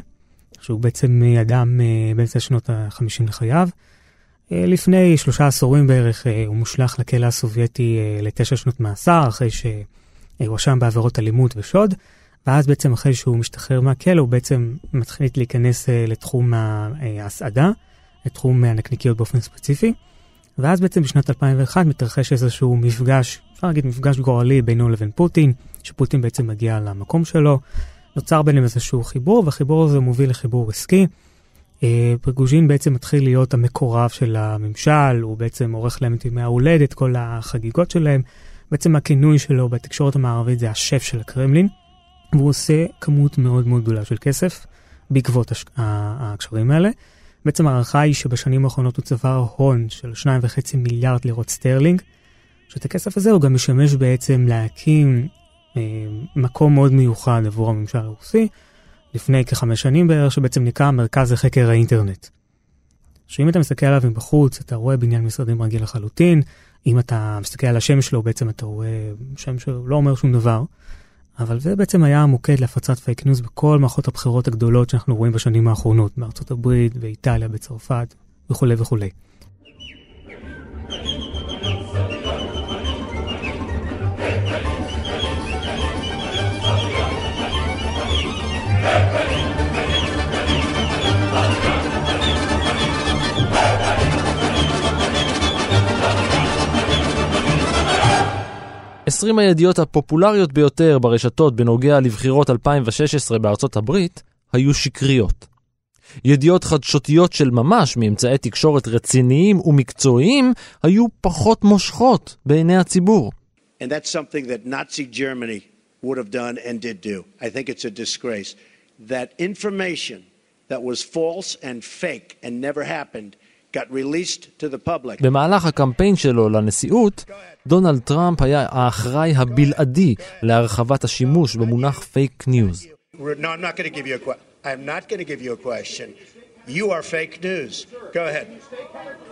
[0.61, 3.69] שהוא בעצם אדם אה, באמצע שנות ה-50 לחייו.
[4.51, 10.79] אה, לפני שלושה עשורים בערך אה, הוא מושלך לכלא הסובייטי לתשע שנות מאסר, אחרי שהואשם
[10.79, 11.93] בעבירות אלימות ושוד.
[12.47, 17.71] ואז בעצם אחרי שהוא משתחרר מהכלא, הוא בעצם מתחיל להיכנס uh, לתחום ההסעדה,
[18.25, 19.93] לתחום הנקניקיות באופן ספציפי.
[20.57, 26.21] ואז בעצם בשנת 2001 מתרחש איזשהו מפגש, אפשר להגיד מפגש גורלי בינו לבין פוטין, שפוטין
[26.21, 27.59] בעצם מגיע למקום שלו.
[28.15, 31.07] נוצר ביניהם איזשהו חיבור, והחיבור הזה מוביל לחיבור עסקי.
[31.83, 36.93] אה, פרגוז'ין בעצם מתחיל להיות המקורב של הממשל, הוא בעצם עורך להם את ימי ההולדת,
[36.93, 38.21] כל החגיגות שלהם.
[38.71, 41.67] בעצם הכינוי שלו בתקשורת המערבית זה השף של הקרמלין.
[42.33, 44.65] והוא עושה כמות מאוד מאוד גדולה של כסף
[45.09, 45.65] בעקבות הש...
[45.77, 46.89] הקשרים האלה.
[47.45, 52.01] בעצם ההערכה היא שבשנים האחרונות הוא צבר הון של 2.5 מיליארד לירות סטרלינג,
[52.69, 55.27] שאת הכסף הזה הוא גם משמש בעצם להקים
[55.77, 55.81] אה,
[56.35, 58.47] מקום מאוד מיוחד עבור הממשל הרוסי,
[59.13, 62.27] לפני כחמש שנים בערך, שבעצם נקרא מרכז לחקר האינטרנט.
[63.27, 66.41] שאם אתה מסתכל עליו מבחוץ, אתה רואה בניין משרדים רגיל לחלוטין,
[66.87, 70.63] אם אתה מסתכל על השם שלו, בעצם אתה רואה שם שלא אומר שום דבר.
[71.39, 75.67] אבל זה בעצם היה המוקד להפצת פייק ניוז בכל מערכות הבחירות הגדולות שאנחנו רואים בשנים
[75.67, 78.15] האחרונות, בארצות הברית, באיטליה, בצרפת
[78.49, 79.09] וכולי וכולי.
[99.09, 105.47] 20 הידיעות הפופולריות ביותר ברשתות בנוגע לבחירות 2016 בארצות הברית היו שקריות.
[106.25, 113.31] ידיעות חדשותיות של ממש מאמצעי תקשורת רציניים ומקצועיים היו פחות מושכות בעיני הציבור.
[113.81, 115.61] And that's something that Nazi Germany
[116.03, 117.25] would have done and did do.
[117.41, 118.55] I think it's a disgrace.
[119.13, 120.19] That information
[120.67, 123.31] that was false and fake and never happened
[125.21, 127.25] במהלך הקמפיין שלו לנשיאות,
[127.67, 132.87] דונלד טראמפ היה האחראי הבלעדי להרחבת השימוש במונח פייק ניוז.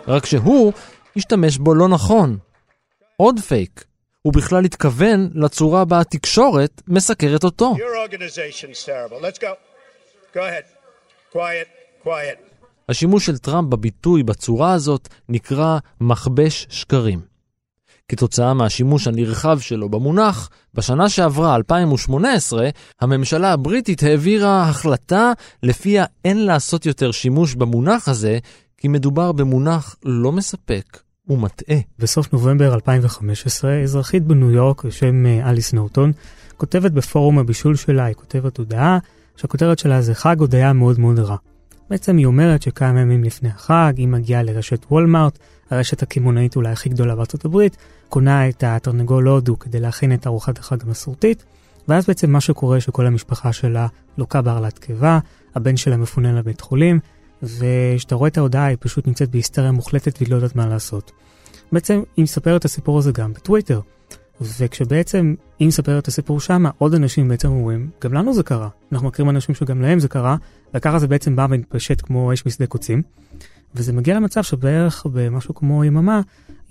[0.08, 0.72] רק שהוא
[1.16, 2.38] השתמש בו לא נכון.
[3.16, 3.84] עוד פייק.
[4.22, 7.74] הוא בכלל התכוון לצורה בה התקשורת מסקרת אותו.
[12.88, 17.20] השימוש של טראמפ בביטוי בצורה הזאת נקרא מכבש שקרים.
[18.08, 22.68] כתוצאה מהשימוש הנרחב שלו במונח, בשנה שעברה, 2018,
[23.00, 28.38] הממשלה הבריטית העבירה החלטה לפיה אין לעשות יותר שימוש במונח הזה,
[28.76, 30.98] כי מדובר במונח לא מספק
[31.28, 31.78] ומטעה.
[31.98, 36.12] בסוף נובמבר 2015, אזרחית בניו יורק בשם אה, אליס נורטון,
[36.56, 38.98] כותבת בפורום הבישול שלה, היא כותבת הודעה,
[39.36, 41.36] שהכותרת שלה זה חג הודיה מאוד מאוד רע.
[41.90, 45.38] בעצם היא אומרת שכמה ימים לפני החג היא מגיעה לרשת וולמארט,
[45.70, 47.76] הרשת הקמעונאית אולי הכי גדולה בארצות הברית,
[48.08, 51.44] קונה את התרנגול הודו כדי להכין את ארוחת החג המסורתית,
[51.88, 53.86] ואז בעצם מה שקורה שכל המשפחה שלה
[54.18, 55.18] לוקה בהרלת קיבה,
[55.54, 57.00] הבן שלה מפונה לבית חולים,
[57.42, 61.12] וכשאתה רואה את ההודעה היא פשוט נמצאת בהיסטריה מוחלטת והיא לא יודעת מה לעשות.
[61.72, 63.80] בעצם היא מספרת את הסיפור הזה גם בטוויטר,
[64.40, 68.68] וכשבעצם היא מספרת את הסיפור שמה, עוד אנשים בעצם אומרים, גם לנו זה קרה.
[68.92, 70.36] אנחנו מכירים אנשים שגם להם זה קרה,
[70.74, 73.02] וככה זה בעצם בא ומתפשט כמו אש משדה קוצים.
[73.74, 76.20] וזה מגיע למצב שבערך במשהו כמו יממה,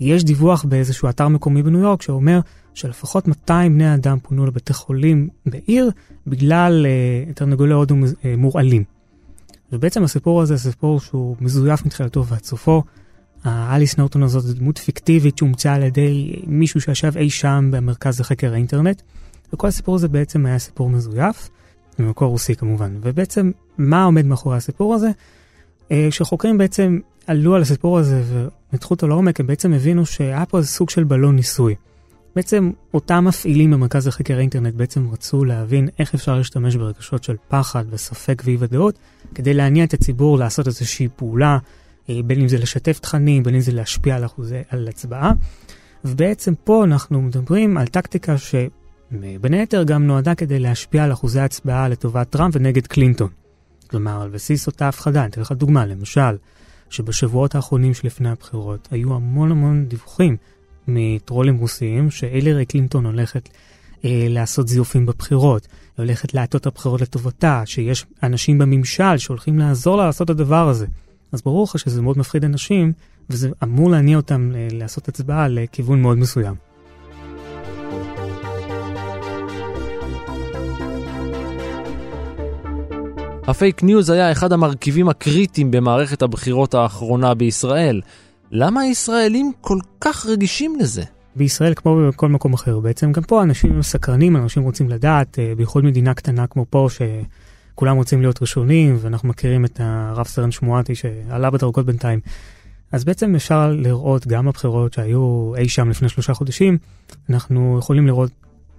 [0.00, 2.40] יש דיווח באיזשהו אתר מקומי בניו יורק שאומר
[2.74, 5.90] שלפחות 200 בני אדם פונו לבתי חולים בעיר
[6.26, 8.84] בגלל uh, תרנגולי הודו uh, מורעלים.
[9.72, 12.82] ובעצם הסיפור הזה זה סיפור שהוא מזויף מתחילתו ועד סופו.
[13.44, 18.52] האליס נורטון הזאת זו דמות פיקטיבית שהומצאה על ידי מישהו שישב אי שם במרכז לחקר
[18.52, 19.02] האינטרנט.
[19.52, 21.48] וכל הסיפור הזה בעצם היה סיפור מזויף,
[21.98, 22.96] ממקור רוסי כמובן.
[23.00, 25.10] ובעצם, מה עומד מאחורי הסיפור הזה?
[25.92, 28.22] אה, כשחוקרים בעצם עלו על הסיפור הזה
[28.72, 31.74] וניתחו אותו לעומק, הם בעצם הבינו שהיה פה איזה סוג של בלון ניסוי.
[32.36, 37.84] בעצם אותם מפעילים במרכז לחקר האינטרנט בעצם רצו להבין איך אפשר להשתמש ברגשות של פחד
[37.90, 38.98] וספק ואי ודעות
[39.34, 41.58] כדי להניע את הציבור לעשות איזושהי פעולה
[42.26, 45.32] בין אם זה לשתף תכנים, בין אם זה להשפיע על אחוזי, על הצבעה.
[46.04, 48.36] ובעצם פה אנחנו מדברים על טקטיקה
[49.40, 53.28] בין היתר גם נועדה כדי להשפיע על אחוזי הצבעה לטובת טראמפ ונגד קלינטון.
[53.90, 56.36] כלומר, על בסיס אותה הפחדה, אני אתן לך דוגמה, למשל,
[56.90, 60.36] שבשבועות האחרונים שלפני הבחירות היו המון המון דיווחים
[60.88, 63.48] מטרולים רוסיים שהילרי קלינטון הולכת
[64.04, 70.24] אה, לעשות זיופים בבחירות, הולכת להטות הבחירות לטובתה, שיש אנשים בממשל שהולכים לעזור לה לעשות
[70.24, 70.86] את הדבר הזה.
[71.32, 72.92] אז ברור לך שזה מאוד מפחיד אנשים,
[73.30, 76.54] וזה אמור להניע אותם לעשות הצבעה לכיוון מאוד מסוים.
[83.48, 88.00] הפייק ניוז היה אחד המרכיבים הקריטיים במערכת הבחירות האחרונה בישראל.
[88.50, 91.02] למה הישראלים כל כך רגישים לזה?
[91.36, 95.84] בישראל כמו בכל מקום אחר בעצם, גם פה אנשים סקרנים, אנשים רוצים לדעת, אה, בייחוד
[95.84, 96.88] מדינה קטנה כמו פה,
[97.78, 102.20] שכולם רוצים להיות ראשונים, ואנחנו מכירים את הרב סרן שמואטי שעלה בדרגות בינתיים.
[102.92, 106.78] אז בעצם אפשר לראות גם בבחירות שהיו אי שם לפני שלושה חודשים,
[107.30, 108.30] אנחנו יכולים לראות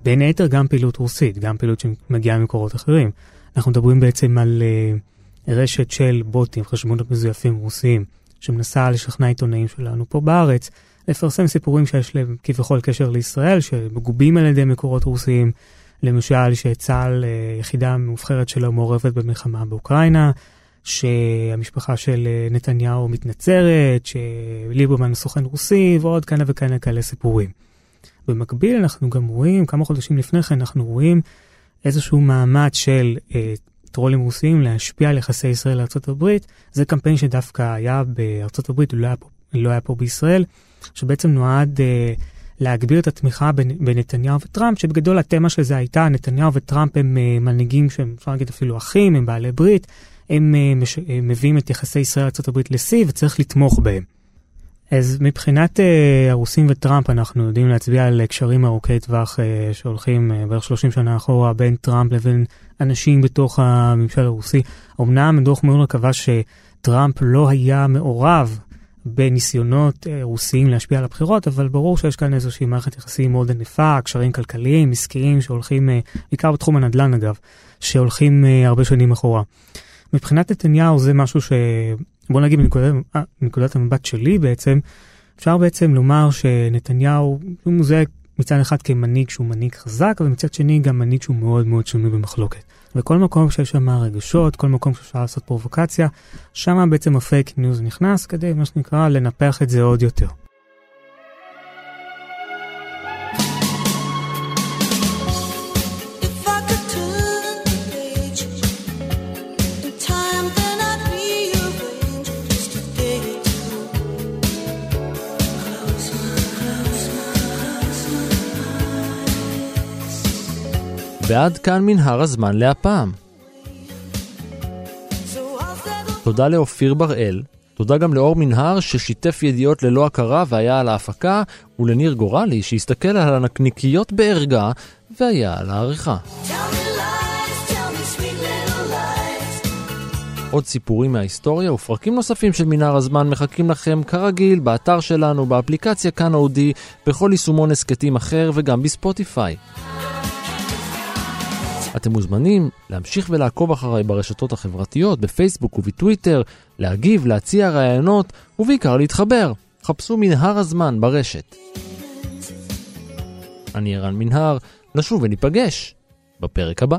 [0.03, 3.11] בין היתר גם פעילות רוסית, גם פעילות שמגיעה ממקורות אחרים.
[3.57, 4.63] אנחנו מדברים בעצם על
[5.47, 8.05] uh, רשת של בוטים, חשבונות מזויפים רוסיים,
[8.39, 10.69] שמנסה לשכנע עיתונאים שלנו פה בארץ,
[11.07, 15.51] לפרסם סיפורים שיש להם כביכול קשר לישראל, שמגובים על ידי מקורות רוסיים,
[16.03, 20.31] למשל שצה"ל, uh, יחידה מובחרת שלו מעורבת במלחמה באוקראינה,
[20.83, 27.49] שהמשפחה של uh, נתניהו מתנצרת, שליברמן סוכן רוסי, ועוד כהנה וכהנה כאלה סיפורים.
[28.27, 31.21] במקביל אנחנו גם רואים, כמה חודשים לפני כן אנחנו רואים
[31.85, 33.53] איזשהו מאמץ של אה,
[33.91, 36.37] טרולים רוסיים להשפיע על יחסי ישראל לארה"ב,
[36.71, 40.45] זה קמפיין שדווקא היה בארה"ב, לא היה פה, לא היה פה בישראל,
[40.93, 42.13] שבעצם נועד אה,
[42.59, 47.89] להגביר את התמיכה בנתניהו וטראמפ, שבגדול התמה של זה הייתה, נתניהו וטראמפ הם אה, מנהיגים
[47.89, 49.87] שהם אפשר להגיד אפילו אחים, הם בעלי ברית,
[50.29, 54.03] הם אה, מש, אה, מביאים את יחסי ישראל לארה"ב לשיא וצריך לתמוך בהם.
[54.91, 60.49] אז מבחינת uh, הרוסים וטראמפ אנחנו יודעים להצביע על קשרים ארוכי טווח uh, שהולכים uh,
[60.49, 62.45] בערך 30 שנה אחורה בין טראמפ לבין
[62.81, 64.61] אנשים בתוך הממשל הרוסי.
[65.01, 68.59] אמנם דוח מולר קבע שטראמפ לא היה מעורב
[69.05, 74.01] בניסיונות uh, רוסיים להשפיע על הבחירות, אבל ברור שיש כאן איזושהי מערכת יחסים מאוד ענפה,
[74.01, 77.37] קשרים כלכליים, עסקיים, שהולכים, uh, בעיקר בתחום הנדל"ן אגב,
[77.79, 79.43] שהולכים uh, הרבה שנים אחורה.
[80.13, 81.51] מבחינת נתניהו זה משהו ש...
[82.29, 82.59] בוא נגיד
[83.41, 84.79] מנקודת, המבט שלי בעצם,
[85.37, 88.03] אפשר בעצם לומר שנתניהו הוא מוזהה
[88.39, 92.11] מצד אחד כמנהיג שהוא מנהיג חזק, אבל מצד שני גם מנהיג שהוא מאוד מאוד שנוי
[92.11, 92.63] במחלוקת.
[92.95, 96.07] וכל מקום שיש שם רגשות, כל מקום שאפשר לעשות פרובוקציה,
[96.53, 100.27] שם בעצם הפייק ניוז נכנס כדי, מה שנקרא, לנפח את זה עוד יותר.
[121.29, 123.11] ועד כאן מנהר הזמן להפעם.
[126.23, 127.41] תודה לאופיר בראל,
[127.73, 131.43] תודה גם לאור מנהר ששיתף ידיעות ללא הכרה והיה על ההפקה,
[131.79, 134.71] ולניר גורלי שהסתכל על הנקניקיות בערגה
[135.19, 136.17] והיה על העריכה.
[140.51, 146.33] עוד סיפורים מההיסטוריה ופרקים נוספים של מנהר הזמן מחכים לכם כרגיל באתר שלנו, באפליקציה כאן
[146.33, 146.73] אודי,
[147.07, 149.55] בכל יישומון הסכתים אחר וגם בספוטיפיי.
[151.95, 156.41] אתם מוזמנים להמשיך ולעקוב אחריי ברשתות החברתיות, בפייסבוק ובטוויטר,
[156.79, 159.53] להגיב, להציע רעיונות, ובעיקר להתחבר.
[159.83, 161.55] חפשו מנהר הזמן ברשת.
[163.75, 164.57] אני ערן מנהר,
[164.95, 165.95] נשוב וניפגש
[166.39, 166.97] בפרק הבא.